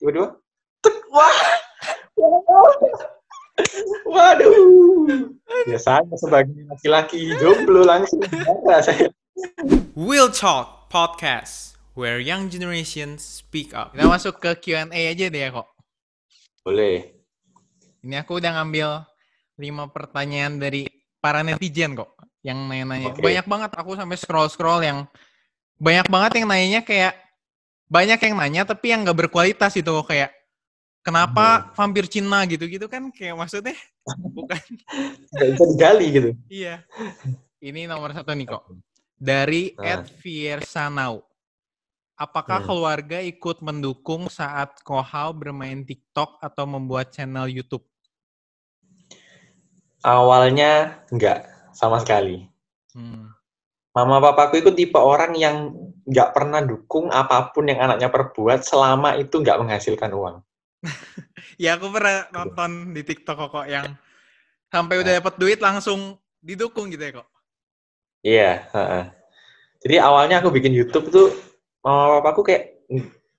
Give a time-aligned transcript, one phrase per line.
[0.00, 0.36] tiba-tiba
[0.84, 1.38] tek wah
[4.12, 4.52] waduh
[5.64, 8.20] biasanya sebagai laki-laki jomblo langsung
[8.84, 9.08] saya
[9.92, 13.92] Will Talk Podcast, where young generation speak up.
[13.92, 15.68] Kita masuk ke Q&A aja deh ya kok.
[16.64, 17.12] boleh
[18.00, 19.04] Ini aku udah ngambil
[19.60, 20.88] lima pertanyaan dari
[21.20, 23.12] para netizen kok yang nanya-nanya.
[23.12, 23.20] Oke.
[23.20, 25.04] Banyak banget aku sampai scroll-scroll yang
[25.76, 27.12] banyak banget yang nanyanya kayak
[27.86, 30.34] banyak yang nanya tapi yang nggak berkualitas itu kayak
[31.00, 33.78] kenapa vampir Cina gitu-gitu kan kayak maksudnya
[34.36, 34.58] bukan
[35.32, 36.82] nggak bisa digali gitu iya.
[37.56, 38.68] Ini nomor satu nih kok.
[39.16, 39.98] Dari Nah.
[39.98, 41.24] Ed Fiersanau.
[42.14, 42.68] Apakah Hmm.
[42.68, 47.82] keluarga ikut mendukung saat Kohao bermain TikTok atau membuat channel YouTube?
[50.00, 52.46] awalnya enggak sama sekali
[52.94, 53.28] Hmm.
[53.92, 55.72] Mama papaku itu tipe orang yang
[56.06, 60.36] nggak pernah dukung apa pun yang anaknya perbuat selama itu nggak menghasilkan uang.
[61.56, 63.96] Ya aku pernah nonton di TikTok kok kok yang
[64.68, 67.28] sampai udah dapat duit langsung didukung gitu ya kok.
[68.20, 68.52] Iya.
[68.76, 69.04] heeh.
[69.80, 71.32] Jadi awalnya aku bikin YouTube tuh
[71.80, 72.76] mama papaku kayak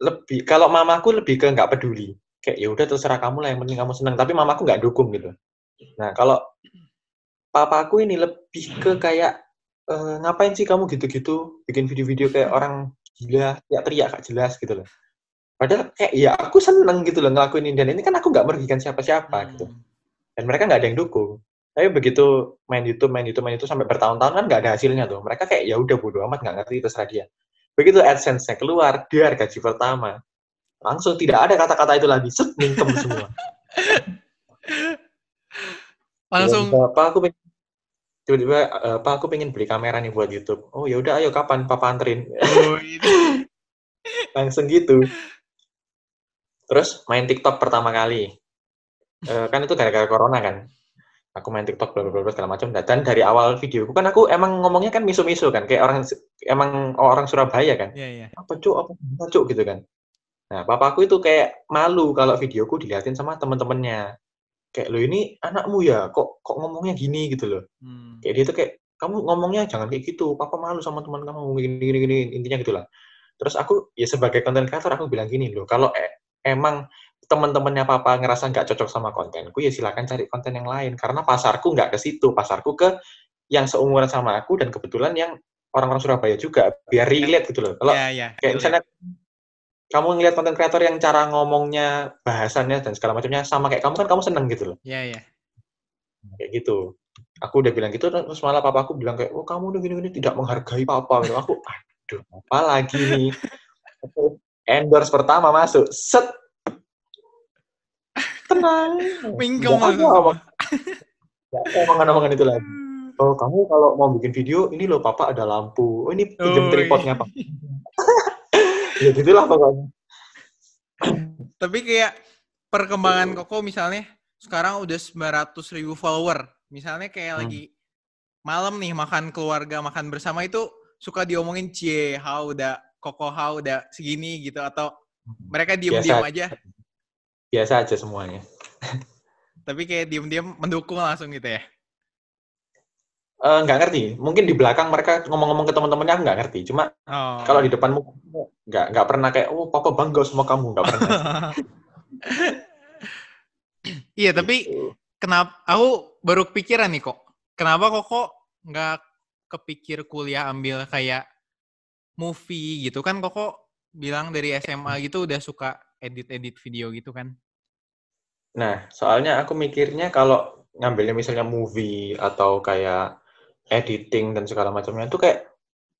[0.01, 2.17] lebih kalau mamaku lebih ke nggak peduli.
[2.41, 4.17] Kayak ya udah terserah kamu lah yang penting kamu senang.
[4.17, 5.29] Tapi mamaku nggak dukung gitu.
[6.01, 6.41] Nah kalau
[7.53, 9.46] papaku ini lebih ke kayak
[9.87, 14.87] "Eh, ngapain sih kamu gitu-gitu bikin video-video kayak orang gila teriak-teriak gak jelas gitu loh.
[15.57, 18.77] Padahal kayak ya aku seneng gitu loh ngelakuin ini dan ini kan aku nggak merugikan
[18.77, 19.65] siapa-siapa gitu.
[19.65, 19.81] Hmm.
[20.37, 21.41] dan mereka nggak ada yang dukung.
[21.73, 25.25] Tapi begitu main YouTube, main YouTube, main YouTube sampai bertahun-tahun kan nggak ada hasilnya tuh.
[25.25, 27.25] Mereka kayak ya udah bodo amat nggak ngerti terserah dia.
[27.73, 30.21] Begitu AdSense-nya keluar, dar gaji pertama,
[30.81, 33.29] langsung tidak ada kata-kata itu lagi, set mingkem semua.
[36.33, 37.46] Langsung Pak aku pengen
[38.27, 40.67] tiba-tiba eh, Pak aku pengen beli kamera nih buat YouTube.
[40.75, 42.27] Oh ya udah ayo kapan Papa anterin.
[42.27, 43.47] oh, ini.
[44.35, 44.99] langsung gitu.
[46.67, 48.35] Terus main TikTok pertama kali.
[49.23, 50.67] Eh, kan itu gara-gara corona kan.
[51.39, 52.75] Aku main TikTok bla bla segala macam.
[52.75, 56.03] Dan dari awal videoku kan aku emang ngomongnya kan miso-miso kan, kayak orang
[56.43, 57.93] emang orang Surabaya kan.
[57.93, 58.27] Iya, iya.
[58.33, 59.85] Apa cuk, apa cuk gitu kan.
[60.47, 64.17] Nah, papaku itu kayak malu kalau videoku diliatin sama temen-temennya.
[64.77, 67.65] Kayak lo ini anakmu ya, kok kok ngomongnya gini gitu loh.
[67.81, 68.21] Hmm.
[68.21, 68.71] Kayak dia tuh kayak
[69.01, 72.85] kamu ngomongnya jangan kayak gitu, papa malu sama teman kamu gini gini gini intinya gitulah.
[73.41, 76.85] Terus aku ya sebagai konten kreator aku bilang gini loh, kalau e- emang
[77.25, 81.73] teman-temannya papa ngerasa nggak cocok sama kontenku ya silakan cari konten yang lain karena pasarku
[81.73, 83.01] nggak ke situ, pasarku ke
[83.49, 85.31] yang seumuran sama aku dan kebetulan yang
[85.73, 87.73] orang-orang Surabaya juga biar relate gitu loh.
[87.75, 88.27] Kalau Iya, iya.
[88.39, 88.81] kayak misalnya
[89.87, 94.07] kamu ngeliat konten kreator yang cara ngomongnya, bahasannya dan segala macamnya sama kayak kamu kan
[94.11, 94.77] kamu seneng gitu loh.
[94.83, 95.19] Iya, iya.
[96.35, 96.99] kayak gitu.
[97.39, 100.35] Aku udah bilang gitu terus malah papa aku bilang kayak oh kamu udah gini-gini tidak
[100.35, 101.23] menghargai papa.
[101.23, 101.35] Gitu.
[101.39, 103.29] Aku aduh apa lagi nih?
[104.03, 104.35] Aku
[104.75, 106.27] endorse pertama masuk set.
[108.51, 108.99] Tenang.
[109.39, 110.35] Mingkem ada
[111.87, 112.69] omongan-omongan itu lagi.
[113.17, 116.05] Oh kamu kalau mau bikin video ini loh papa ada lampu.
[116.05, 117.21] Oh ini pinjam Oh, tripodnya iya.
[117.23, 117.27] pak
[119.03, 119.85] ya gitulah pokoknya
[121.61, 122.17] Tapi kayak
[122.73, 124.05] perkembangan Koko misalnya
[124.41, 126.45] sekarang udah 900 ribu follower.
[126.73, 127.41] Misalnya kayak Hmm.
[127.45, 127.63] lagi
[128.41, 130.65] malam nih makan keluarga makan bersama itu
[130.97, 134.89] suka diomongin cie how udah Koko how udah segini gitu atau
[135.53, 136.29] mereka diem-diem Biasa.
[136.31, 136.45] aja
[137.53, 138.41] biasa aja semuanya
[139.67, 141.61] tapi kayak diem-diem mendukung langsung gitu ya.
[143.37, 147.37] Eh, nggak ngerti mungkin di belakang mereka ngomong-ngomong ke teman-temannya aku nggak ngerti cuma Oh.
[147.45, 148.11] kalau di depan muka
[148.65, 151.09] nggak nggak pernah kayak oh papa bangga sama kamu nggak pernah
[154.17, 154.91] Iya, tapi Gitu.
[155.15, 155.87] kenapa aku
[156.19, 157.17] baru kepikiran nih kok.
[157.55, 158.27] Kenapa kok kok
[158.67, 158.97] nggak
[159.47, 161.23] kepikir kuliah ambil kayak
[162.17, 163.53] movie gitu kan kok kok
[163.93, 167.31] bilang dari SMA gitu udah suka edit-edit video gitu kan.
[168.51, 173.21] nah soalnya aku mikirnya kalau ngambilnya misalnya movie atau kayak
[173.67, 175.47] editing dan segala macamnya itu kayak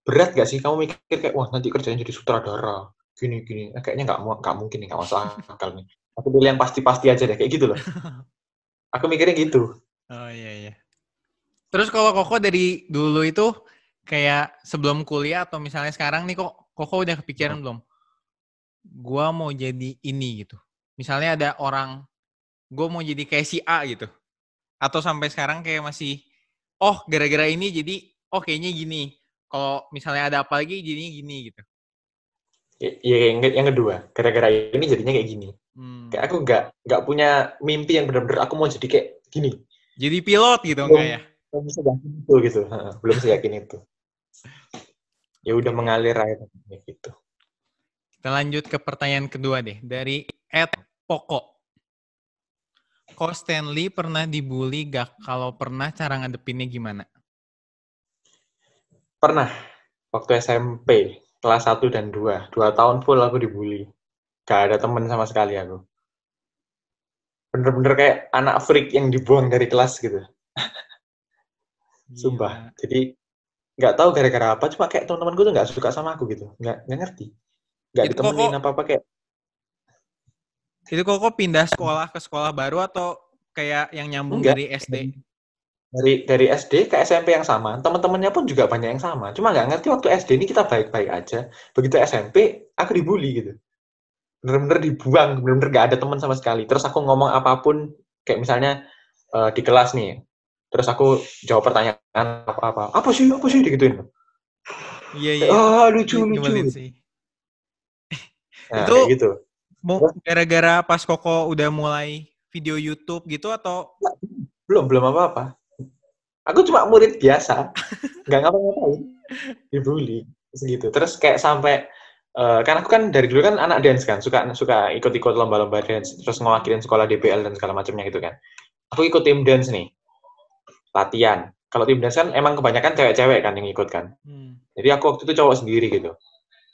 [0.07, 4.13] berat gak sih kamu mikir kayak wah nanti kerjanya jadi sutradara gini gini Eh, kayaknya
[4.13, 5.17] nggak nggak mungkin nggak masuk
[5.51, 5.85] akal nih
[6.15, 7.79] aku pilih yang pasti-pasti aja deh kayak gitu loh
[8.95, 10.73] aku mikirnya gitu Oh iya iya.
[11.67, 13.51] Terus kalau Koko dari dulu itu
[14.07, 17.83] kayak sebelum kuliah atau misalnya sekarang nih kok Koko udah kepikiran belum?
[18.87, 20.55] Gua mau jadi ini gitu.
[20.95, 22.07] Misalnya ada orang
[22.71, 24.07] gue mau jadi kayak si A gitu.
[24.79, 26.23] Atau sampai sekarang kayak masih
[26.79, 27.95] oh gara-gara ini jadi
[28.33, 29.13] oh kayaknya gini.
[29.47, 31.61] Kalau misalnya ada apa lagi jadinya gini gitu.
[32.83, 36.09] ya, ya yang, yang kedua gara-gara ini jadinya kayak gini Hmm.
[36.09, 39.61] kayak aku nggak nggak punya mimpi yang benar-benar aku mau jadi kayak gini
[39.93, 40.89] Jadi pilot gitu Belum.
[40.89, 41.19] enggak ya?
[41.53, 42.61] belum seyakin itu gitu
[42.97, 43.77] belum seyakin itu
[45.45, 46.45] ya udah mengalir aja
[46.81, 47.11] gitu
[48.17, 49.77] Kita lanjut ke pertanyaan kedua deh.
[49.79, 50.73] Dari at
[51.05, 51.56] Poko.
[53.17, 55.17] Ko Stanley pernah dibully gak?
[55.25, 57.01] Kalau pernah, cara ngadepinnya gimana?
[59.17, 59.49] Pernah.
[60.13, 62.53] Waktu SMP, kelas 1 dan 2.
[62.53, 63.89] Dua tahun full aku dibully.
[64.45, 65.81] Gak ada temen sama sekali aku.
[67.49, 70.21] Bener-bener kayak anak freak yang dibuang dari kelas gitu.
[72.21, 72.69] Sumpah.
[72.69, 72.77] Gila.
[72.85, 72.99] Jadi
[73.77, 76.53] nggak tahu gara-gara apa, cuma kayak teman-temanku tuh nggak suka sama aku gitu.
[76.61, 77.25] Nggak, nggak ngerti.
[77.97, 79.03] Nggak Itu ditemenin apa-apa kayak
[80.87, 83.19] Itu kok kok pindah sekolah ke sekolah baru atau
[83.51, 84.55] kayak yang nyambung Enggak.
[84.55, 84.95] dari SD?
[85.87, 87.79] dari dari SD ke SMP yang sama.
[87.79, 89.31] Teman-temannya pun juga banyak yang sama.
[89.31, 91.47] Cuma nggak ngerti waktu SD ini kita baik-baik aja.
[91.71, 93.51] Begitu SMP, aku dibully gitu.
[94.43, 96.67] Bener-bener dibuang, bener-bener nggak ada teman sama sekali.
[96.67, 97.95] Terus aku ngomong apa pun,
[98.27, 98.83] kayak misalnya
[99.31, 100.19] eh, di kelas nih,
[100.71, 101.97] terus aku jawab pertanyaan
[102.47, 102.91] apa-apa.
[102.91, 104.03] Apa sih, apa sih, digituin.
[105.15, 105.47] Iya, iya.
[105.51, 106.67] Ah, lucu, lucu.
[106.67, 106.91] sih.
[108.67, 109.29] Nah, Itu- kayak gitu.
[109.87, 113.95] Mau gara-gara pas Koko udah mulai video YouTube gitu atau
[114.67, 115.55] Belum, belum apa-apa.
[116.43, 117.71] Aku cuma murid biasa.
[118.27, 118.99] Nggak ngapa-ngapain.
[119.71, 120.27] Dibully.
[120.51, 120.91] Segitu.
[120.91, 121.87] Terus kayak sampai,
[122.35, 126.19] eh, kan aku kan dari dulu kan anak dance kan, suka suka ikut-ikut lomba-lomba dance,
[126.19, 128.35] terus ngewakilin sekolah DBL dan segala macamnya gitu kan.
[128.91, 129.87] Aku ikut tim dance nih.
[130.91, 131.47] Latihan.
[131.71, 134.19] Kalau tim dance kan emang kebanyakan cewek-cewek kan yang ikut kan.
[134.27, 134.59] Hmm.
[134.75, 136.11] Jadi aku waktu itu cowok sendiri gitu.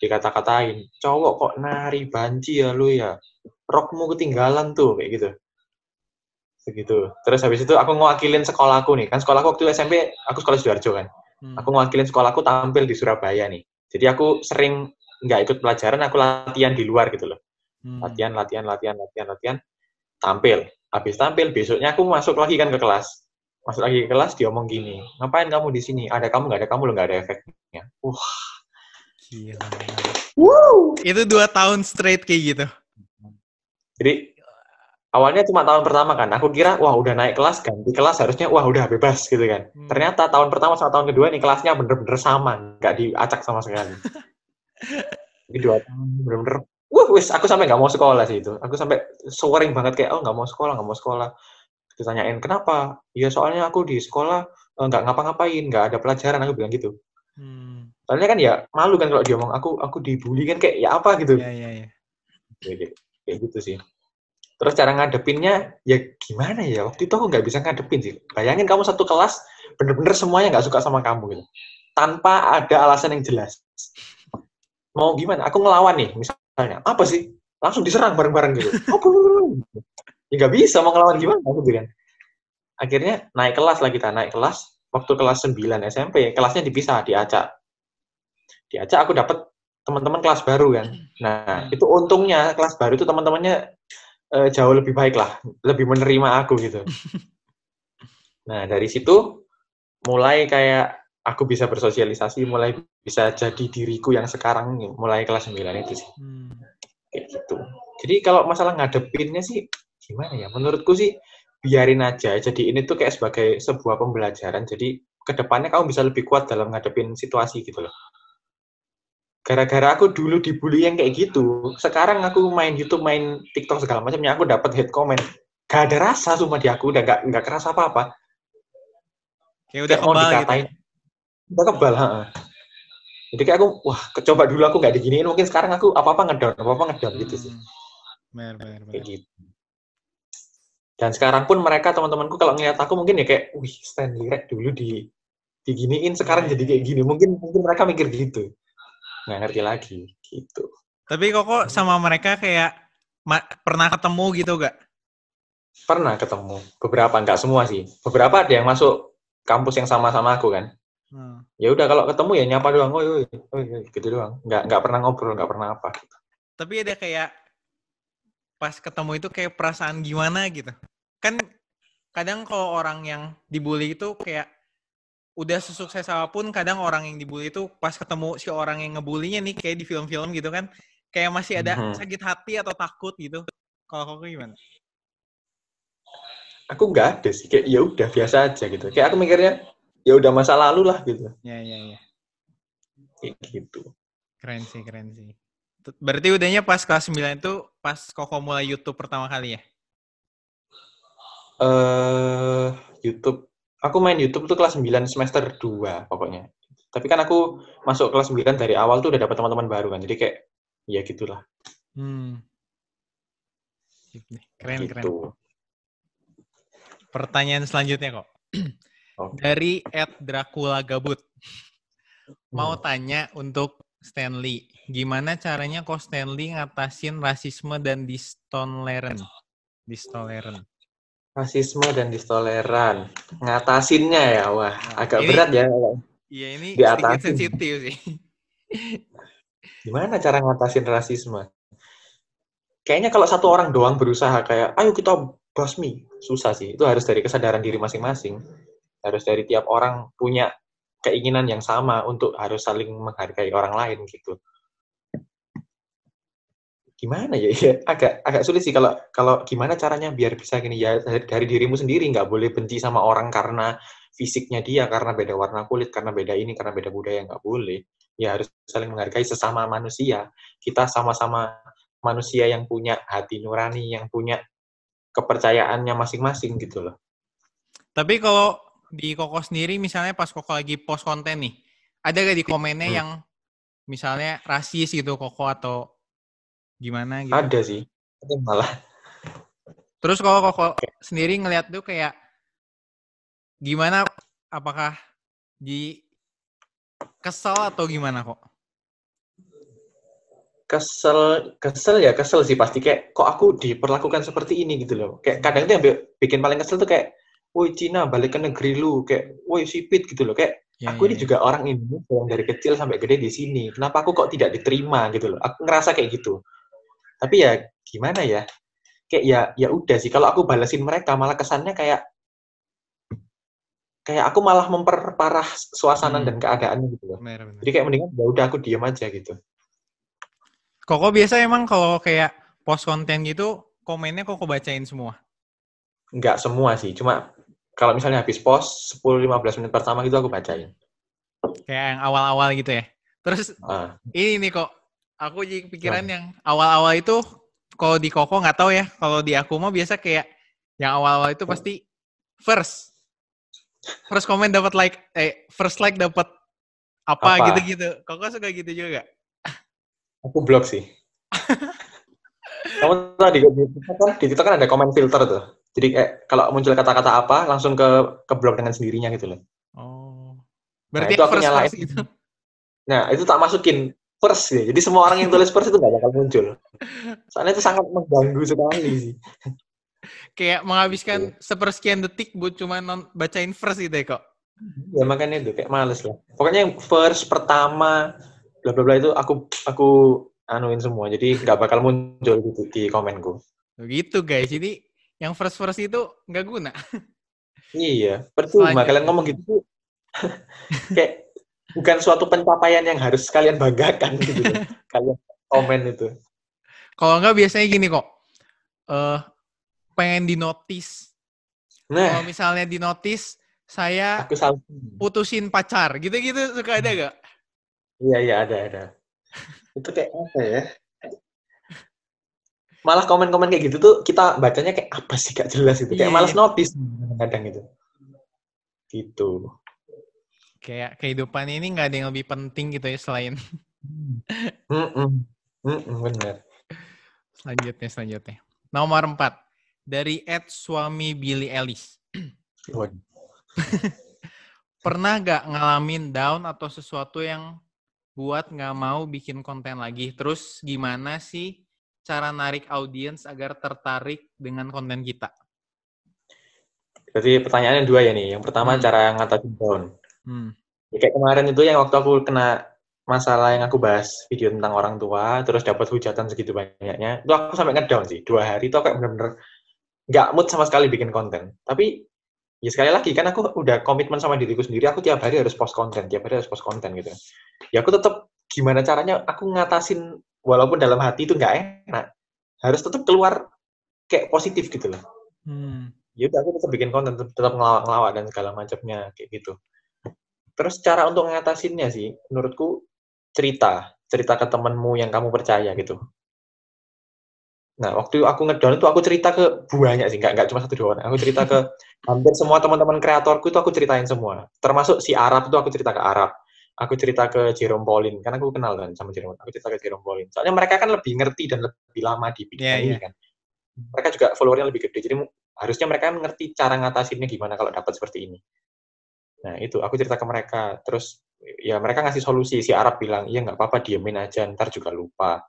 [0.04, 3.16] Dikata-katain, cowok kok nari banci ya lu ya.
[3.72, 5.30] Rokmu ketinggalan tuh, kayak gitu.
[6.60, 7.12] Segitu.
[7.24, 9.08] Terus habis itu aku ngewakilin sekolahku nih.
[9.08, 11.08] Kan sekolahku waktu SMP, aku sekolah Sidoarjo kan.
[11.40, 11.56] Hmm.
[11.60, 13.64] Aku ngewakilin sekolahku tampil di Surabaya nih.
[13.92, 14.92] Jadi aku sering
[15.24, 17.40] nggak ikut pelajaran, aku latihan di luar gitu loh.
[17.84, 18.04] Hmm.
[18.04, 19.58] Latihan, latihan, latihan, latihan, latihan.
[20.20, 20.68] Tampil.
[20.92, 23.08] Habis tampil, besoknya aku masuk lagi kan ke kelas.
[23.64, 26.04] Masuk lagi ke kelas, dia omong gini, ngapain kamu di sini?
[26.12, 27.84] Ada kamu, nggak ada kamu, lo nggak ada efeknya.
[28.04, 28.53] Wah,
[29.34, 29.68] Gila.
[31.02, 32.66] Itu dua tahun straight kayak gitu.
[33.98, 34.14] Jadi
[35.14, 38.66] awalnya cuma tahun pertama kan, aku kira wah udah naik kelas ganti kelas harusnya wah
[38.66, 39.70] udah bebas gitu kan.
[39.74, 39.90] Hmm.
[39.90, 43.94] Ternyata tahun pertama sama tahun kedua nih kelasnya bener-bener sama, nggak diacak sama sekali.
[45.50, 48.58] Jadi dua tahun bener-bener, wah wis aku sampai nggak mau sekolah sih itu.
[48.58, 51.30] Aku sampai swearing banget kayak oh nggak mau sekolah, nggak mau sekolah.
[51.94, 53.06] Ditanyain kenapa?
[53.14, 54.50] Ya soalnya aku di sekolah
[54.82, 56.98] eh, nggak ngapa-ngapain, nggak ada pelajaran aku bilang gitu.
[57.38, 57.93] Hmm.
[58.04, 61.16] Soalnya kan ya malu kan kalau dia ngomong aku aku dibully kan kayak ya apa
[61.24, 61.40] gitu.
[61.40, 61.88] Iya, iya, iya.
[62.60, 63.76] Kayak kayak gitu sih.
[64.64, 66.88] Terus cara ngadepinnya, ya gimana ya?
[66.88, 68.14] Waktu itu aku nggak bisa ngadepin sih.
[68.32, 69.44] Bayangin kamu satu kelas,
[69.76, 71.44] bener-bener semuanya nggak suka sama kamu gitu.
[71.92, 73.60] Tanpa ada alasan yang jelas.
[74.96, 75.50] Mau gimana?
[75.50, 76.80] Aku ngelawan nih, misalnya.
[76.86, 77.34] Apa sih?
[77.60, 78.70] Langsung diserang bareng-bareng gitu.
[78.96, 79.08] Apa?
[80.32, 81.42] ya nggak bisa, mau ngelawan gimana?
[81.44, 81.88] Aku bilang.
[82.78, 84.80] Akhirnya naik kelas lah kita, naik kelas.
[84.94, 85.60] Waktu kelas 9
[85.90, 87.52] SMP, kelasnya dipisah, diacak.
[88.74, 89.38] Diacak aku dapat
[89.86, 90.88] teman-teman kelas baru kan.
[91.22, 93.78] Nah, itu untungnya kelas baru itu teman-temannya
[94.34, 96.82] eh, jauh lebih baik lah, lebih menerima aku gitu.
[98.44, 99.48] Nah, dari situ
[100.04, 106.04] mulai kayak aku bisa bersosialisasi, mulai bisa jadi diriku yang sekarang mulai kelas 9 itu
[106.04, 106.10] sih.
[106.20, 106.52] Hmm.
[107.08, 107.56] Kayak gitu.
[108.04, 109.64] Jadi kalau masalah ngadepinnya sih
[110.04, 110.52] gimana ya?
[110.52, 111.16] Menurutku sih
[111.64, 112.36] biarin aja.
[112.36, 114.68] Jadi ini tuh kayak sebagai sebuah pembelajaran.
[114.68, 117.96] Jadi ke depannya kamu bisa lebih kuat dalam ngadepin situasi gitu loh.
[119.44, 124.40] Gara-gara aku dulu dibully yang kayak gitu, sekarang aku main YouTube, main TikTok segala macamnya,
[124.40, 125.20] aku dapat hate comment.
[125.68, 128.16] Gak ada rasa cuma di aku, udah gak, nggak kerasa apa-apa.
[129.68, 130.32] Kayak udah Kayak mau kebal gitu.
[130.32, 130.66] dikatain.
[131.52, 132.08] Udah kebal, ha
[133.34, 136.84] Jadi kayak aku, wah, coba dulu aku nggak diginiin, mungkin sekarang aku apa-apa ngedown, apa-apa
[136.94, 137.52] ngedown gitu sih.
[137.52, 137.68] Hmm.
[138.32, 139.12] Benar, benar, kayak benar.
[139.12, 139.28] gitu.
[140.94, 144.72] Dan sekarang pun mereka teman-temanku kalau ngeliat aku mungkin ya kayak, wih Stanley Rek dulu
[144.72, 145.04] di
[145.68, 147.02] diginiin sekarang Iya, jadi kayak gini.
[147.04, 148.56] Mungkin mungkin mereka mikir gitu.
[149.28, 150.64] Nggak ngerti lagi gitu.
[151.04, 152.76] Tapi kok sama mereka kayak
[153.28, 154.76] ma- pernah ketemu gitu gak?
[155.84, 157.84] Pernah ketemu beberapa nggak semua sih.
[158.06, 160.72] Beberapa ada yang masuk kampus yang sama-sama aku kan.
[161.14, 161.46] Hmm.
[161.62, 164.42] Ya udah kalau ketemu ya nyapa doang, oi, oi, oi, oi, gitu doang.
[164.48, 165.88] Nggak nggak pernah ngobrol, nggak pernah apa.
[165.94, 166.16] Gitu.
[166.58, 167.30] Tapi ada kayak
[168.58, 170.72] pas ketemu itu kayak perasaan gimana gitu.
[171.20, 171.38] Kan
[172.16, 174.48] kadang kalau orang yang dibully itu kayak
[175.34, 179.40] udah sesukses apa pun, kadang orang yang dibully itu pas ketemu si orang yang ngebulinya
[179.42, 180.70] nih kayak di film-film gitu kan,
[181.10, 181.98] kayak masih ada Mhm.
[181.98, 183.42] sakit hati atau takut gitu.
[183.90, 184.54] Kalau kok gimana?
[186.72, 188.86] Aku nggak ada sih, kayak ya udah biasa aja gitu.
[188.90, 189.52] Kayak aku mikirnya
[190.08, 191.30] ya udah masa lalu lah gitu.
[191.44, 192.00] Ya ya ya.
[193.20, 193.82] Kayak gitu.
[194.40, 195.36] Keren sih, keren sih.
[196.00, 199.62] Berarti udahnya pas kelas 9 itu pas Koko mulai YouTube pertama kali ya?
[201.64, 202.70] eh
[203.04, 203.53] YouTube.
[203.84, 206.48] Aku main YouTube tuh kelas 9 semester 2 pokoknya.
[206.88, 210.00] Tapi kan aku masuk kelas 9 dari awal tuh udah dapat teman-teman baru kan.
[210.00, 210.36] Jadi kayak
[210.88, 211.44] ya gitulah.
[211.98, 212.40] Hmm.
[214.08, 214.44] Sip nih.
[214.56, 214.94] Keren, gitu.
[214.96, 215.06] keren.
[217.12, 218.28] Pertanyaan selanjutnya kok.
[219.20, 219.36] Oke.
[219.44, 221.20] Dari Ed Dracula Gabut.
[222.56, 222.82] Mau Hmm.
[222.82, 224.70] tanya untuk Stanley.
[224.88, 229.20] Gimana caranya kok Stanley ngatasin rasisme dan distoleran?
[229.84, 230.64] Distoleran.
[231.34, 233.10] Rasisme dan distoleran.
[233.42, 235.66] Ngatasinnya ya wah agak Ini- berat ya
[236.34, 237.38] Iya ini Di atasin.
[237.38, 237.96] sensitif sih.
[239.86, 241.46] gimana cara ngatasin rasisme?
[242.82, 245.14] Kayaknya kalau satu orang doang berusaha kayak ayo kita
[245.54, 248.42] basmi susah sih itu harus dari kesadaran diri masing-masing.
[249.06, 250.50] Harus dari tiap orang punya
[251.04, 254.40] keinginan yang sama untuk harus saling menghargai orang lain gitu
[257.04, 257.52] gimana ya?
[257.52, 261.76] Ya agak agak sulit sih kalau kalau gimana caranya biar bisa gini ya dari dirimu
[261.76, 262.08] sendiri.
[262.08, 263.76] Nggak boleh benci sama orang karena
[264.16, 267.28] fisiknya dia karena beda warna kulit karena beda ini karena beda budaya.
[267.28, 267.84] Nggak boleh.
[268.16, 270.32] Ya harus saling menghargai sesama manusia.
[270.64, 271.52] Kita sama-sama
[272.00, 274.40] manusia yang punya hati nurani yang punya
[275.12, 276.96] kepercayaannya masing-masing gitu loh.
[277.94, 278.58] Tapi kalau
[278.90, 281.54] di Koko sendiri misalnya pas Koko lagi post konten nih,
[282.02, 282.98] ada gak di komennya Hmm.
[282.98, 283.10] yang
[283.86, 285.93] misalnya rasis gitu Koko atau
[286.80, 287.42] gimana gitu?
[287.42, 287.82] ada sih
[288.20, 288.72] tapi malah.
[290.02, 290.68] Terus kalau Koko
[291.02, 292.14] sendiri ngeliat tuh kayak
[293.64, 294.06] gimana?
[294.54, 294.94] Apakah
[295.58, 296.06] di
[297.24, 298.40] kesel atau gimana kok?
[300.72, 302.80] kesel kesel ya kesel sih pasti.
[302.82, 305.12] Kayak kok aku diperlakukan seperti ini gitu loh.
[305.24, 307.14] Kayak kadang tuh yang bi- bikin paling kesel tuh kayak
[307.54, 309.06] woi Cina balik ke negeri lu.
[309.06, 310.34] Kayak woi sipit gitu loh.
[310.34, 311.24] Kayak Ya, aku ya, ini ya.
[311.24, 313.64] juga orang Indonesia yang dari kecil sampai gede di sini.
[313.76, 315.08] Kenapa aku kok tidak diterima?
[315.14, 315.40] gitu loh.
[315.42, 316.42] Aku ngerasa kayak gitu
[317.20, 317.52] tapi ya
[317.84, 318.42] gimana ya
[319.08, 322.02] kayak ya ya udah sih kalau aku balesin mereka malah kesannya kayak
[324.04, 326.28] kayak aku malah memperparah suasana Hmm.
[326.28, 327.60] dan keadaan gitu loh Bener, bener.
[327.64, 329.34] jadi kayak mendingan ya udah aku diam aja gitu
[330.84, 332.36] Koko biasa emang kalau kayak
[332.68, 335.16] post konten gitu komennya Koko bacain semua.
[336.12, 337.32] nggak semua sih cuma
[337.74, 340.76] kalau misalnya habis post 10-15 menit pertama gitu aku bacain
[341.68, 342.84] Kayak yang awal-awal gitu ya.
[343.20, 344.70] Terus ah ini nih kok
[345.18, 347.22] aku jadi pikiran yang awal-awal itu
[347.74, 350.30] kalau di Koko nggak tahu ya kalau di aku mah biasa kayak
[350.78, 351.84] yang awal-awal itu pasti
[352.42, 352.92] first.
[354.08, 356.26] First comment dapat like eh first like dapat
[357.04, 358.00] apa, gitu-gitu.
[358.08, 359.04] Koko suka gitu juga
[360.24, 360.88] aku blok sih.
[362.80, 365.44] Kamu tahu di, TikTok kan, di TikTok kan ada komen filter tuh.
[365.76, 367.88] Jadi kayak kalau muncul kata-kata apa langsung ke
[368.24, 369.40] ke blok dengan sendirinya gitu loh.
[369.76, 370.40] Oh.
[370.94, 371.72] Berarti itu aku first nyalain.
[371.72, 372.02] gitu.
[372.88, 373.92] Nah itu tak masukin
[374.24, 374.64] first ya.
[374.72, 376.46] Jadi semua orang yang tulis first itu nggak bakal muncul.
[377.28, 379.14] Soalnya itu sangat mengganggu sekali sih.
[380.32, 384.24] Kayak menghabiskan sepersekian detik buat cuma non bacain first gitu ya kok.
[384.96, 386.16] Ya makanya itu kayak males lah.
[386.40, 388.16] Pokoknya yang first pertama
[388.64, 389.88] bla bla bla itu aku aku
[390.48, 391.12] anuin semua.
[391.12, 393.44] Jadi nggak bakal muncul gitu di komenku.
[393.76, 394.48] Begitu guys.
[394.48, 394.80] Jadi
[395.20, 396.72] yang first first itu nggak guna.
[397.76, 398.88] Iya percuma.
[398.88, 399.68] Kalian ngomong gitu
[400.94, 401.23] kayak
[401.74, 404.42] bukan suatu pencapaian yang harus kalian banggakan gitu.
[404.94, 405.18] Kalian
[405.50, 406.08] komen itu.
[406.94, 408.06] Kalau nggak biasanya gini kok.
[408.90, 409.20] Eh
[409.94, 411.14] pengen dinotis
[411.86, 412.18] nah.
[412.18, 413.38] Kalau misalnya di notice
[413.70, 414.58] saya aku salah
[414.98, 415.98] putusin pacar.
[416.02, 417.16] Gitu-gitu suka ada gak?
[418.02, 418.84] iya iya ada ada.
[419.78, 420.62] Itu kayak apa ya?
[422.84, 425.32] Malah komen-komen kayak gitu tuh kita bacanya kayak apa sih?
[425.32, 426.40] Gak jelas itu kayak Iya, malas iya.
[426.42, 426.72] notice
[427.18, 427.62] kadang itu
[428.94, 429.50] gitu
[430.64, 433.36] Kayak kehidupan ini nggak ada yang lebih penting gitu ya selain.
[434.72, 435.12] Mm-mm,
[436.00, 436.40] bener
[437.44, 438.38] selanjutnya selanjutnya.
[438.72, 439.36] Nomor 4
[439.84, 442.00] dari Ed suami Billy Ellis.
[444.86, 447.60] Pernah gak ngalamin down atau sesuatu yang
[448.16, 450.16] buat nggak mau bikin konten lagi?
[450.16, 451.68] Terus gimana sih
[452.04, 455.32] cara narik audiens agar tertarik dengan konten kita?
[457.14, 458.40] Jadi pertanyaannya dua ya nih.
[458.40, 458.82] Yang pertama Hmm.
[458.82, 459.82] cara ngatasin down.
[460.24, 460.56] Hmm.
[460.94, 462.70] Ya, kayak kemarin itu yang waktu aku kena
[463.04, 467.54] masalah yang aku bahas video tentang orang tua, terus dapat hujatan segitu banyaknya, itu aku
[467.60, 468.24] sampai ngedown sih.
[468.24, 469.30] Dua hari itu aku kayak bener-bener
[470.08, 471.56] nggak mood sama sekali bikin konten.
[471.68, 472.00] Tapi
[472.64, 475.76] ya sekali lagi kan aku udah komitmen sama diriku sendiri, aku tiap hari harus post
[475.76, 477.12] konten, tiap hari harus post konten gitu.
[477.76, 482.16] Ya aku tetap gimana caranya aku ngatasin walaupun dalam hati itu nggak enak,
[482.64, 483.52] harus tetap keluar
[484.08, 485.04] kayak positif gitu loh.
[485.44, 485.92] Hmm.
[486.16, 489.60] ya udah aku tetap bikin konten tetap, tetap ngelawak-ngelawak dan segala macamnya kayak gitu
[490.54, 492.86] terus cara untuk ngatasinnya sih menurutku
[493.34, 495.98] cerita cerita ke temenmu yang kamu percaya gitu
[497.74, 500.88] nah waktu aku ngedown itu aku cerita ke banyak sih nggak nggak cuma satu dua
[500.98, 501.58] orang aku cerita ke
[502.10, 505.98] hampir semua teman-teman kreatorku itu aku ceritain semua termasuk si Arab itu aku cerita ke
[505.98, 506.38] Arab
[506.78, 510.06] aku cerita ke Jerome Pauline karena aku kenal kan sama Jerome aku cerita ke Jerome
[510.06, 513.02] Pauline soalnya mereka kan lebih ngerti dan lebih lama di bidang Iya, ini iya.
[513.02, 513.12] kan
[513.74, 515.00] mereka juga followernya lebih gede.
[515.02, 515.16] Jadi
[515.58, 518.38] harusnya mereka mengerti cara ngatasinnya gimana kalau dapat seperti ini.
[519.44, 521.20] Nah itu aku cerita ke mereka, terus
[521.60, 522.64] ya mereka ngasih solusi.
[522.64, 525.44] Si Arab bilang, iya nggak apa-apa, diemin aja, ntar juga lupa.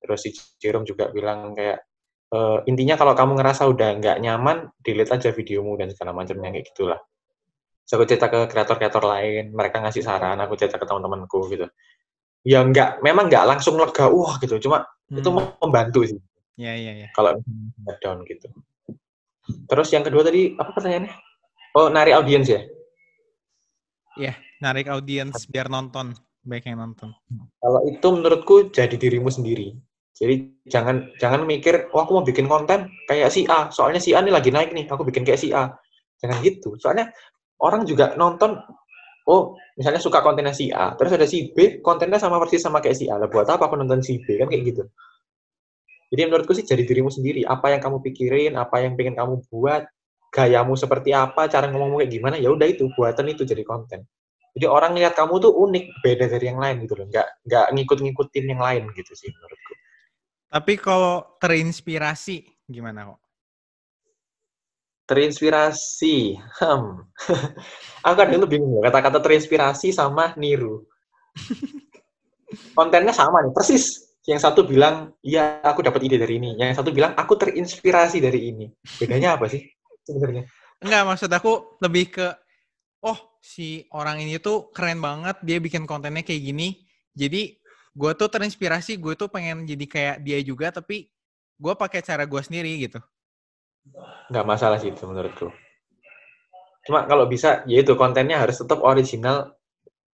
[0.00, 1.78] Terus si Jerome juga bilang kayak,
[2.32, 6.66] e, intinya kalau kamu ngerasa udah nggak nyaman, delete aja videomu dan segala macamnya kayak
[6.74, 7.00] gitulah.
[7.82, 11.66] So, aku cerita ke kreator-kreator lain, mereka ngasih saran, aku cerita ke teman-temanku gitu.
[12.46, 15.18] Ya nggak, memang nggak langsung lega, wah gitu, cuma hmm.
[15.18, 15.28] itu
[15.60, 16.18] membantu sih.
[16.58, 17.08] Iya, iya, iya.
[17.14, 17.38] Kalau
[18.00, 18.48] down gitu.
[19.66, 21.14] Terus yang kedua tadi, apa pertanyaannya?
[21.74, 22.62] Oh, nari audiens ya?
[24.20, 26.12] Iya, narik audiens biar nonton,
[26.44, 27.16] baik yang nonton.
[27.60, 29.72] Kalau itu menurutku jadi dirimu sendiri.
[30.12, 34.20] Jadi jangan jangan mikir, oh aku mau bikin konten kayak si A, soalnya si A
[34.20, 35.72] ini lagi naik nih, aku bikin kayak si A.
[36.20, 36.76] Jangan gitu.
[36.76, 37.08] Soalnya
[37.64, 38.60] orang juga nonton,
[39.26, 43.00] oh misalnya suka kontennya si A, terus ada si B, kontennya sama persis sama kayak
[43.00, 43.16] si A.
[43.16, 44.36] Lah buat apa aku nonton si B?
[44.36, 44.84] Kan kayak gitu.
[46.12, 47.48] Jadi menurutku sih jadi dirimu sendiri.
[47.48, 49.88] Apa yang kamu pikirin, apa yang pengen kamu buat,
[50.32, 54.08] gayamu seperti apa, cara ngomongmu kayak gimana, ya udah itu buatan itu jadi konten.
[54.56, 57.06] Jadi orang lihat kamu tuh unik, beda dari yang lain gitu loh.
[57.08, 59.72] Nggak nggak ngikut-ngikutin yang lain gitu sih menurutku.
[60.52, 63.20] Tapi kalau terinspirasi gimana kok?
[65.08, 66.88] Terinspirasi, hmm.
[68.04, 70.84] aku kan dulu bingung kata-kata terinspirasi sama niru.
[72.76, 74.12] Kontennya sama nih, persis.
[74.22, 76.54] Yang satu bilang, iya aku dapat ide dari ini.
[76.54, 78.70] Yang satu bilang, aku terinspirasi dari ini.
[79.00, 79.64] Bedanya apa sih?
[80.06, 80.44] Sebenarnya.
[80.82, 82.26] Enggak, maksud aku lebih ke
[83.02, 86.82] oh, si orang ini tuh keren banget, dia bikin kontennya kayak gini.
[87.12, 87.58] Jadi
[87.92, 91.10] gue tuh terinspirasi, gue tuh pengen jadi kayak dia juga, tapi
[91.58, 92.98] gue pakai cara gue sendiri gitu.
[94.30, 95.50] Nggak masalah sih itu menurutku.
[96.82, 99.54] Cuma kalau bisa, ya itu kontennya harus tetap original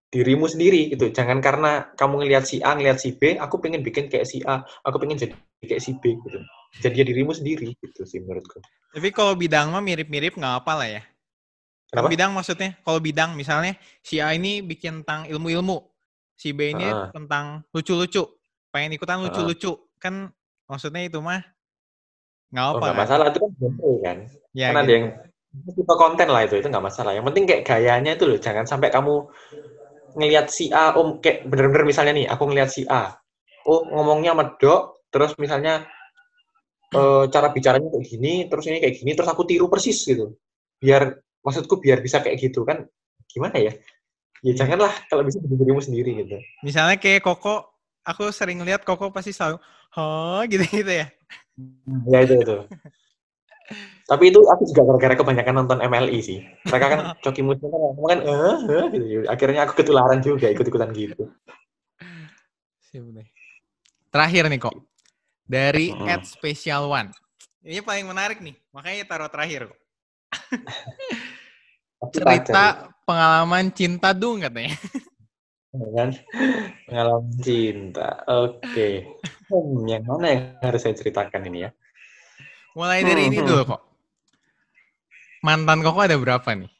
[0.08, 1.12] dirimu sendiri gitu.
[1.12, 4.64] Jangan karena kamu ngelihat si A, ngelihat si B, aku pengen bikin kayak si A,
[4.84, 6.40] aku pengen jadi kayak si B gitu.
[6.78, 8.60] Jadi ya dirimu sendiri gitu sih menurutku.
[8.92, 11.02] Tapi kalau bidang mah mirip-mirip nggak apa lah ya.
[11.88, 12.08] Kenapa?
[12.12, 13.72] Bidang maksudnya, kalau bidang misalnya
[14.04, 15.88] si A ini bikin tentang ilmu-ilmu,
[16.36, 17.08] si B ini uh.
[17.16, 18.28] tentang lucu-lucu,
[18.68, 20.28] pengen ikutan lucu-lucu, kan
[20.68, 21.40] maksudnya itu mah
[22.52, 22.84] nggak oh, apa.
[22.84, 22.96] Oh, kan?
[23.00, 24.18] masalah itu kan genre kan.
[24.52, 24.84] Ya, kan gitu.
[24.84, 25.06] ada yang
[25.72, 27.16] tipe konten lah itu, itu nggak masalah.
[27.16, 29.24] Yang penting kayak gayanya itu loh, jangan sampai kamu
[30.20, 33.16] ngelihat si A, om kayak bener-bener misalnya nih, aku ngelihat si A,
[33.64, 35.88] oh ngomongnya medok, terus misalnya
[36.92, 40.36] e, cara bicaranya kayak gini, terus ini kayak gini, terus aku tiru persis gitu.
[40.80, 42.84] Biar maksudku biar bisa kayak gitu kan
[43.28, 43.72] gimana ya?
[44.46, 46.38] Ya janganlah kalau bisa jadi dirimu sendiri gitu.
[46.62, 47.74] Misalnya kayak Koko,
[48.06, 49.58] aku sering lihat Koko pasti selalu,
[49.98, 51.06] oh gitu-gitu ya.
[52.06, 52.56] Ya itu itu.
[54.08, 56.40] Tapi itu aku juga gara-gara kebanyakan nonton MLI sih.
[56.64, 59.28] Mereka kan coki musik kan ngomong kan, eh, eh, gitu.
[59.28, 61.28] Akhirnya aku ketularan juga ikut-ikutan gitu.
[64.08, 64.72] Terakhir nih kok,
[65.48, 66.06] dari mm.
[66.06, 67.10] at Special One.
[67.64, 69.80] Ini paling menarik nih, makanya taruh terakhir kok.
[72.14, 74.76] Cerita pengalaman cinta dong katanya.
[75.74, 76.10] Iya kan?
[76.86, 78.08] Pengalaman cinta.
[78.28, 78.62] Oke.
[78.62, 78.94] Okay.
[79.48, 81.70] Hmm, yang mana yang harus saya ceritakan ini ya?
[82.76, 83.82] Mulai dari hmm, ini dulu kok.
[85.42, 86.70] Mantan kok ada berapa nih?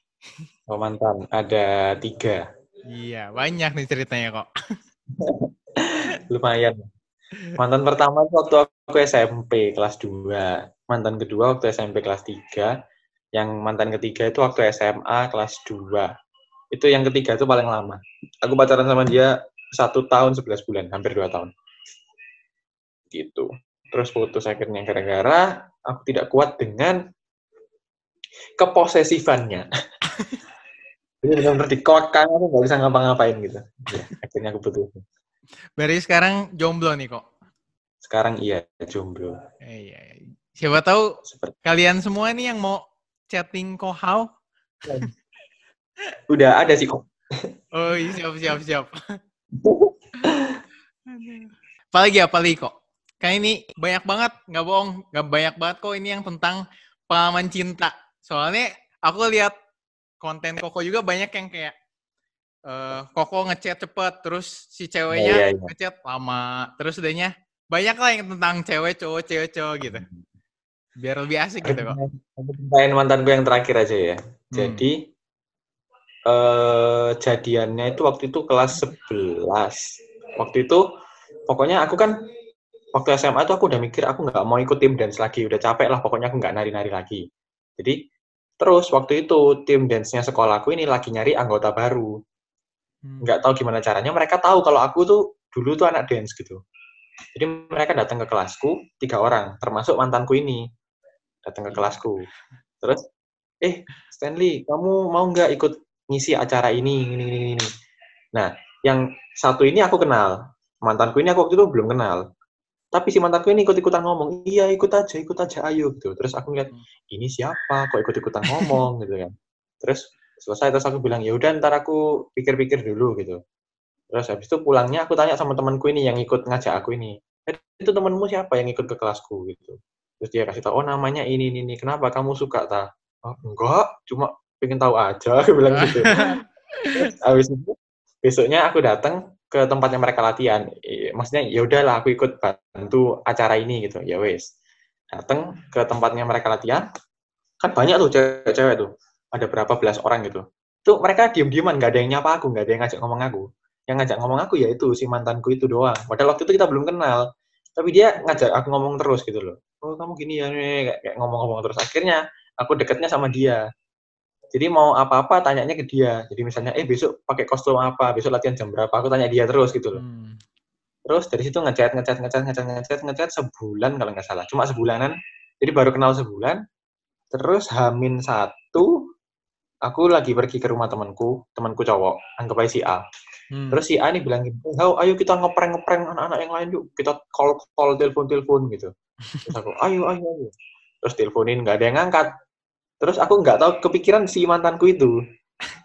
[0.68, 2.52] Oh mantan, ada tiga.
[2.84, 4.48] Iya, banyak nih ceritanya kok.
[6.32, 6.76] Lumayan.
[7.28, 10.88] Mantan pertama itu waktu aku SMP kelas 2.
[10.88, 12.80] Mantan kedua waktu SMP kelas 3.
[13.36, 16.72] Yang mantan ketiga itu waktu SMA kelas 2.
[16.72, 18.00] Itu yang ketiga itu paling lama.
[18.40, 19.44] Aku pacaran sama dia
[19.76, 21.52] satu tahun 11 bulan, hampir dua tahun.
[23.12, 23.52] Gitu.
[23.88, 27.08] Terus putus akhirnya gara-gara aku tidak kuat dengan
[28.56, 29.68] keposesifannya.
[31.24, 33.60] Jadi benar-benar dikokang aku nggak bisa ngapa-ngapain gitu.
[33.90, 34.88] Ya, akhirnya aku putus.
[35.76, 37.24] Berarti sekarang jomblo nih kok?
[37.98, 39.36] Sekarang iya, jomblo.
[39.60, 40.32] Eh, iya, iya.
[40.58, 41.54] Siapa tahu Seperti...
[41.62, 42.82] kalian semua nih yang mau
[43.30, 44.26] chatting kok how?
[46.32, 47.06] Udah ada sih kok.
[47.70, 48.86] Oh iya, siap, siap, siap.
[51.92, 52.74] apalagi, apalagi kok?
[53.18, 56.56] Kayak ini banyak banget, nggak bohong, nggak banyak banget kok ini yang tentang
[57.10, 57.90] pengalaman cinta.
[58.22, 58.70] Soalnya
[59.02, 59.54] aku lihat
[60.18, 61.74] konten Koko juga banyak yang kayak
[62.64, 65.66] uh, Koko ngechat cepet, terus si ceweknya yeah, yeah, yeah.
[65.68, 67.36] ngechat lama, terus udahnya
[67.68, 70.00] banyak lah yang tentang cewek cowok cewek cowok gitu.
[70.98, 71.96] Biar lebih asik gitu kok.
[72.34, 74.16] Ceritain mantan gue yang terakhir aja ya.
[74.18, 74.54] Hmm.
[74.56, 74.92] Jadi
[76.28, 79.46] eh jadiannya itu waktu itu kelas 11.
[80.40, 80.78] Waktu itu
[81.46, 82.18] pokoknya aku kan
[82.90, 85.86] waktu SMA itu aku udah mikir aku nggak mau ikut tim dance lagi, udah capek
[85.92, 87.28] lah pokoknya aku nggak nari-nari lagi.
[87.78, 88.08] Jadi
[88.58, 92.18] terus waktu itu tim dance-nya sekolahku ini lagi nyari anggota baru.
[93.02, 93.22] Hmm.
[93.22, 95.20] Nggak tahu gimana caranya mereka tahu kalau aku tuh
[95.54, 96.62] dulu tuh anak dance gitu.
[97.34, 100.70] Jadi mereka datang ke kelasku tiga orang, termasuk mantanku ini
[101.42, 102.22] datang ke kelasku.
[102.78, 103.00] Terus,
[103.58, 105.72] eh Stanley, kamu mau nggak ikut
[106.08, 107.68] ngisi acara ini, ini, ini, ini.
[108.34, 108.54] Nah,
[108.86, 110.46] yang satu ini aku kenal,
[110.78, 112.32] mantanku ini aku waktu itu belum kenal.
[112.88, 116.16] Tapi si mantanku ini ikut-ikutan ngomong, iya ikut aja, ikut aja, ayo gitu.
[116.16, 116.72] Terus aku ngeliat,
[117.12, 119.32] ini siapa, kok ikut-ikutan ngomong gitu kan.
[119.82, 123.42] Terus selesai terus aku bilang, ya udah ntar aku pikir-pikir dulu gitu.
[124.08, 127.60] Terus habis itu pulangnya aku tanya sama temanku ini yang ikut ngajak aku ini, eh,
[127.76, 129.76] itu temanmu siapa yang ikut ke kelasku gitu.
[130.18, 131.74] Terus dia kasih tau, oh namanya ini, ini, ini.
[131.78, 132.90] Kenapa kamu suka, ta?
[133.22, 136.02] Oh, enggak, cuma pengen tahu aja, aku bilang gitu.
[136.82, 137.70] Terus habis itu,
[138.18, 140.66] besoknya aku datang ke tempatnya mereka latihan.
[141.14, 144.02] Maksudnya, ya udahlah aku ikut bantu acara ini gitu.
[144.02, 144.58] Ya wes.
[145.08, 146.92] Datang ke tempatnya mereka latihan,
[147.56, 148.90] kan banyak tuh cewek-cewek tuh.
[149.34, 150.48] Ada berapa belas orang gitu.
[150.84, 153.42] Tuh mereka diem-dieman, nggak ada yang nyapa aku, nggak ada yang ngajak ngomong aku
[153.88, 155.96] yang ngajak ngomong aku ya itu si mantanku itu doang.
[156.04, 157.32] Padahal waktu itu kita belum kenal,
[157.72, 159.56] tapi dia ngajak aku ngomong terus gitu loh.
[159.80, 160.46] Oh kamu gini ya,
[161.00, 161.80] kayak ngomong-ngomong terus.
[161.80, 162.28] Akhirnya
[162.60, 163.72] aku deketnya sama dia.
[164.52, 166.24] Jadi mau apa-apa tanyanya ke dia.
[166.28, 169.72] Jadi misalnya, eh besok pakai kostum apa, besok latihan jam berapa, aku tanya dia terus
[169.72, 170.04] gitu loh.
[170.04, 170.36] Hmm.
[171.04, 174.44] Terus dari situ ngechat, ngechat, ngechat, ngechat, ngechat, ngechat sebulan kalau nggak salah.
[174.48, 175.16] Cuma sebulanan.
[175.60, 176.64] Jadi baru kenal sebulan.
[177.28, 179.16] Terus Hamin satu,
[179.78, 182.98] aku lagi pergi ke rumah temanku, temanku cowok, anggap aja si A.
[183.48, 183.70] Hmm.
[183.72, 187.16] Terus si A ini bilang gitu, ayo kita ngeprank ngeprank anak-anak yang lain yuk, kita
[187.30, 188.90] call call telepon telepon gitu.
[189.18, 190.48] Terus aku, ayo ayo ayo.
[190.98, 192.28] Terus teleponin nggak ada yang ngangkat.
[192.98, 195.22] Terus aku nggak tahu kepikiran si mantanku itu,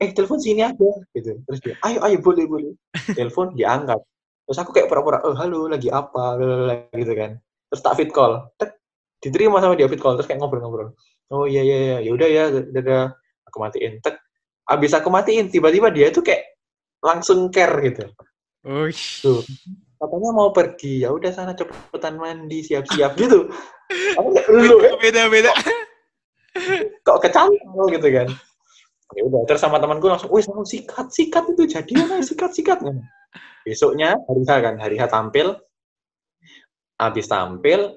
[0.01, 1.37] eh telepon sini aja gitu.
[1.45, 2.73] Terus dia, ayo ayo boleh boleh.
[3.13, 4.01] Telepon diangkat.
[4.43, 6.35] Terus aku kayak pura-pura, oh halo lagi apa,
[6.91, 7.39] gitu kan.
[7.71, 8.75] Terus tak fit call, Tek,
[9.23, 10.91] diterima sama dia fit call, terus kayak ngobrol-ngobrol.
[11.31, 13.22] Oh iya iya iya, yaudah ya, dadah.
[13.53, 14.17] Aku matiin, tek.
[14.65, 16.57] Abis aku matiin, tiba-tiba dia itu kayak
[17.05, 18.09] langsung care gitu.
[18.65, 19.21] Uish.
[19.21, 19.45] Tuh.
[20.01, 23.45] Katanya mau pergi, ya udah sana cepetan mandi, siap-siap gitu.
[24.17, 25.53] Aku lu beda beda.
[27.05, 28.27] Kok kecantol gitu kan.
[29.13, 32.81] Ya udah, terus sama temanku langsung, "Wih, langsung sikat, sikat itu jadi mana sikat, sikat."
[33.61, 35.53] Besoknya hari H kan, hari H tampil.
[36.97, 37.93] Habis tampil,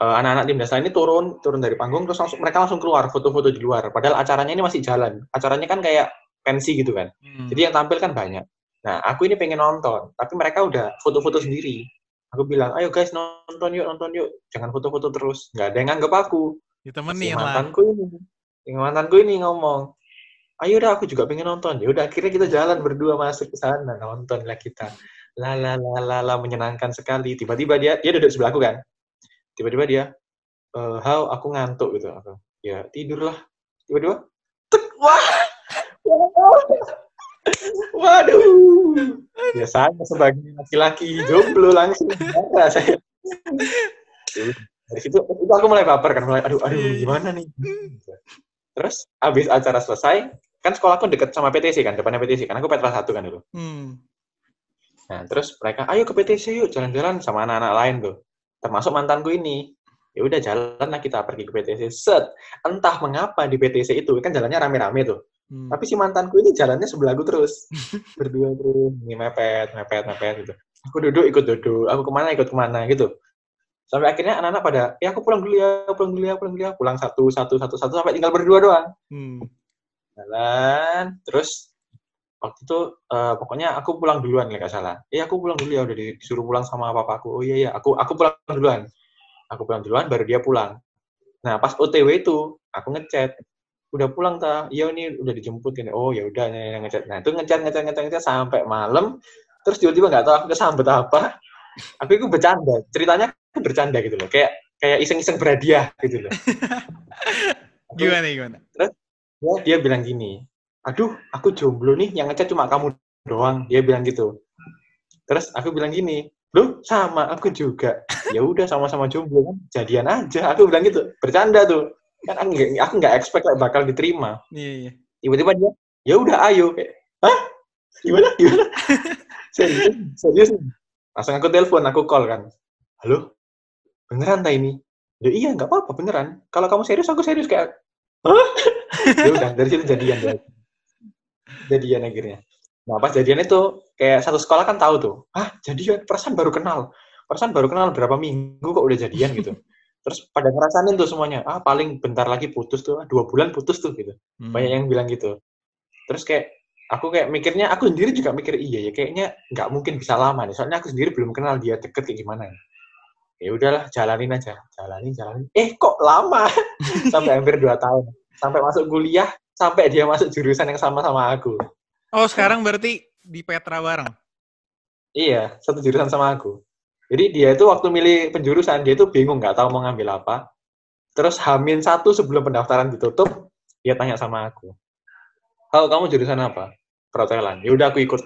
[0.00, 3.60] anak-anak tim dasar ini turun turun dari panggung terus langsung mereka langsung keluar foto-foto di
[3.60, 3.92] luar.
[3.92, 5.20] Padahal acaranya ini masih jalan.
[5.28, 6.08] Acaranya kan kayak
[6.40, 7.12] pensi gitu kan.
[7.20, 7.52] Hmm.
[7.52, 8.44] Jadi yang tampil kan banyak.
[8.80, 11.84] Nah, aku ini pengen nonton, tapi mereka udah foto-foto sendiri.
[12.32, 14.30] Aku bilang, ayo guys nonton yuk, nonton yuk.
[14.48, 15.52] Jangan foto-foto terus.
[15.52, 16.56] Nggak ada yang nganggap aku.
[16.80, 17.92] Ditemenin si mantanku lah.
[17.92, 18.18] ini.
[18.64, 19.80] Si mantanku ini ngomong,
[20.64, 21.76] ayo udah aku juga pengen nonton.
[21.82, 24.88] Ya udah akhirnya kita jalan berdua masuk ke sana, nonton lah kita.
[25.36, 27.36] La la la la la menyenangkan sekali.
[27.36, 28.80] Tiba-tiba dia dia duduk sebelahku kan.
[29.60, 30.04] Tiba-tiba dia,
[30.72, 32.08] e, how aku ngantuk gitu.
[32.08, 33.36] Aku, ya tidurlah.
[33.84, 34.24] Tiba-tiba,
[34.96, 35.26] wah
[38.00, 38.40] Waduh.
[39.52, 42.96] Biasanya sebagai laki-laki jomblo langsung marah saya.
[44.32, 47.46] Dari situ itu aku mulai baper kan, mulai aduh aduh gimana nih.
[48.72, 50.32] Terus abis acara selesai,
[50.64, 52.56] kan sekolahku deket sama PTC kan, depannya PTC kan.
[52.56, 53.44] Aku Petra satu kan dulu.
[53.52, 54.00] Hmm.
[55.10, 58.16] Nah, terus mereka, ayo ke PTC yuk, jalan-jalan sama anak-anak lain tuh.
[58.60, 59.72] Termasuk mantanku ini.
[60.10, 61.88] Ya udah jalan lah kita pergi ke PTC.
[61.88, 62.24] Set.
[62.66, 65.20] Entah mengapa di PTC itu, kan jalannya rame-rame tuh.
[65.50, 65.66] Hmm.
[65.66, 67.66] Tapi si mantanku ini jalannya sebelahku terus.
[68.18, 70.54] Berdua terus, ini mepet, mepet, mepet gitu.
[70.90, 71.86] Aku duduk, ikut duduk.
[71.90, 73.10] Aku ke mana, ikut ke mana gitu.
[73.90, 76.72] Sampai akhirnya anak-anak pada, ya aku pulang dulu ya, pulang dulu ya, pulang dulu ya.
[76.78, 78.86] Pulang satu, satu, satu, satu, sampai tinggal berdua doang.
[79.10, 79.42] Hmm.
[80.14, 81.69] Jalan, terus
[82.40, 82.78] waktu itu
[83.12, 84.96] uh, pokoknya aku pulang duluan nggak salah.
[85.12, 87.28] Iya aku pulang dulu ya udah disuruh pulang sama papaku.
[87.40, 88.80] Oh iya iya aku aku pulang duluan.
[89.52, 90.80] Aku pulang duluan baru dia pulang.
[91.44, 93.36] Nah pas OTW itu aku ngechat.
[93.92, 94.72] Udah pulang ta.
[94.72, 95.92] Iya ini udah dijemput ini.
[95.92, 96.44] Oh ya udah
[96.80, 97.04] ngechat.
[97.06, 99.20] Nah itu ngechat ngechat ngechat ngechat sampai malam.
[99.60, 101.36] Terus tiba-tiba nggak tahu aku kesambet apa.
[102.00, 102.80] Aku itu bercanda.
[102.88, 104.32] Ceritanya aku bercanda gitu loh.
[104.32, 106.32] Kayak kayak iseng-iseng berhadiah gitu loh.
[108.00, 108.56] Gimana gimana?
[108.72, 108.90] Terus
[109.42, 110.49] dia, dia bilang gini
[110.86, 112.96] aduh aku jomblo nih yang ngechat cuma kamu
[113.28, 113.68] doang.
[113.68, 114.40] Dia bilang gitu.
[115.28, 118.02] Terus aku bilang gini lu sama aku juga.
[118.34, 120.50] Ya udah sama-sama jomblo kan jadian aja.
[120.54, 121.92] Aku bilang gitu bercanda tuh.
[122.24, 124.40] Kan aku nggak aku nggak expect like, bakal diterima.
[124.52, 124.90] Iya, iya.
[125.20, 125.70] tiba-tiba dia
[126.04, 126.72] ya udah ayo.
[126.76, 127.38] Kayak hah?
[128.00, 128.28] Gimana?
[128.40, 128.64] Gimana?
[129.56, 130.50] Serius serius.
[131.10, 132.46] Langsung aku telepon aku call kan.
[133.02, 133.34] Halo?
[134.06, 134.78] Beneran tak ini?
[135.20, 136.40] Ya iya nggak apa-apa beneran.
[136.48, 137.50] Kalau kamu serius aku serius.
[137.50, 137.76] Kayak
[138.24, 138.48] hah?
[139.00, 140.34] Ya udah dari situ jadian ya.
[141.68, 142.38] Jadian akhirnya.
[142.88, 146.90] Nah pas jadian itu kayak satu sekolah kan tahu tuh ah jadian perasaan baru kenal.
[147.30, 149.52] Perasaan baru kenal berapa minggu kok udah jadian gitu.
[150.04, 153.92] Terus pada ngerasain tuh semuanya ah paling bentar lagi putus tuh dua bulan putus tuh
[153.94, 154.16] gitu.
[154.40, 154.50] Hmm.
[154.50, 155.38] banyak yang bilang gitu.
[156.08, 156.50] Terus kayak
[156.90, 160.56] aku kayak mikirnya aku sendiri juga mikir iya ya kayaknya nggak mungkin bisa lama nih
[160.58, 162.50] soalnya aku sendiri belum kenal dia deket kayak gimana.
[162.50, 162.58] Ya
[163.40, 165.48] ya udahlah jalanin aja jalanin jalanin.
[165.56, 166.44] Eh kok lama?
[167.12, 168.12] Sampai hampir dua tahun.
[168.36, 171.60] Sampai masuk kuliah sampai dia masuk jurusan yang sama sama aku.
[172.16, 174.08] Oh, sekarang berarti di Petra bareng.
[175.12, 176.64] iya satu jurusan sama aku.
[177.12, 180.48] Jadi dia itu waktu milih penjurusan dia itu bingung nggak tahu mau ngambil apa.
[181.12, 183.52] Terus hamin satu sebelum pendaftaran ditutup
[183.84, 184.72] dia tanya sama aku.
[185.68, 186.72] Kalau kamu jurusan apa?
[187.10, 187.60] Perhotelan.
[187.66, 188.22] Ya udah aku ikut.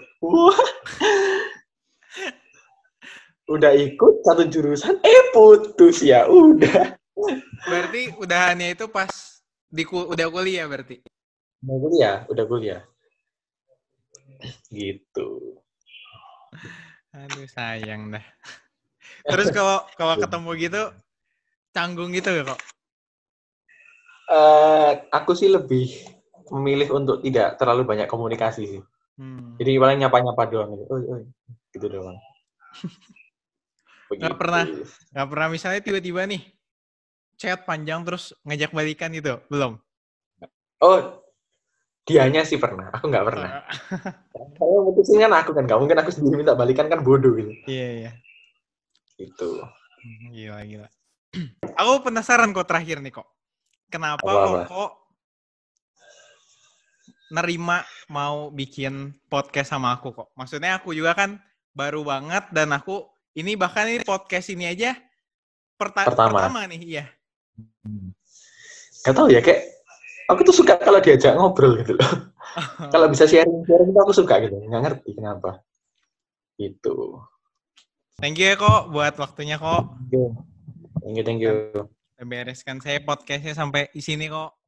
[3.44, 5.00] Udah ikut satu jurusan?
[5.04, 6.00] Eh putus.
[6.00, 6.96] Ya udah.
[7.68, 9.12] Berarti udahannya itu pas
[9.68, 11.00] di udah kuliah berarti.
[11.64, 12.82] Udah kuliah udah kuliah
[14.68, 15.56] gitu
[17.14, 18.24] Aduh sayang dah.
[19.22, 20.82] Terus kalau kalau ketemu gitu
[21.70, 22.58] canggung gitu ya kok.
[24.34, 25.94] Eh, aku sih lebih
[26.50, 28.82] memilih untuk tidak terlalu banyak komunikasi sih
[29.14, 29.54] Hmm.
[29.62, 30.84] jadi paling nyapa-nyapa doang gitu.
[30.90, 31.22] Oi, oi.
[31.70, 32.18] gitu doang
[34.18, 34.66] Nggak pernah.
[35.14, 36.42] Gak pernah misalnya tiba-tiba nih
[37.38, 39.78] chat panjang terus ngajak balikan gitu, belum?
[40.82, 41.13] oh
[42.04, 43.64] dianya sih pernah aku nggak pernah
[44.54, 47.88] kalau mutusin kan aku kan nggak mungkin aku sendiri minta balikan kan bodoh gitu Iya
[47.98, 48.10] iya.
[49.16, 49.64] gitu
[50.04, 50.88] Hmm, Gila gila.
[51.80, 53.24] Aku penasaran kok terakhir nih kok.
[53.88, 54.68] Kenapa Apa-apa?
[54.68, 54.90] kok
[57.32, 60.28] nerima mau bikin podcast sama aku kok?
[60.36, 61.40] Maksudnya aku juga kan
[61.72, 63.00] baru banget dan aku
[63.32, 64.92] ini bahkan ini podcast ini aja
[65.74, 66.36] perta- Pertama.
[66.36, 67.04] pertama nih, iya.
[69.00, 69.73] Gak tau ya kayak
[70.30, 72.10] aku tuh suka kalau diajak ngobrol gitu loh.
[72.94, 74.56] kalau bisa sharing sharing itu aku suka gitu.
[74.68, 75.60] Nggak ngerti kenapa.
[76.56, 77.20] Gitu.
[78.22, 79.90] Thank you ya kok buat waktunya kok.
[81.02, 81.52] Thank you, thank you.
[82.24, 84.63] Bereskan saya podcastnya sampai di sini kok.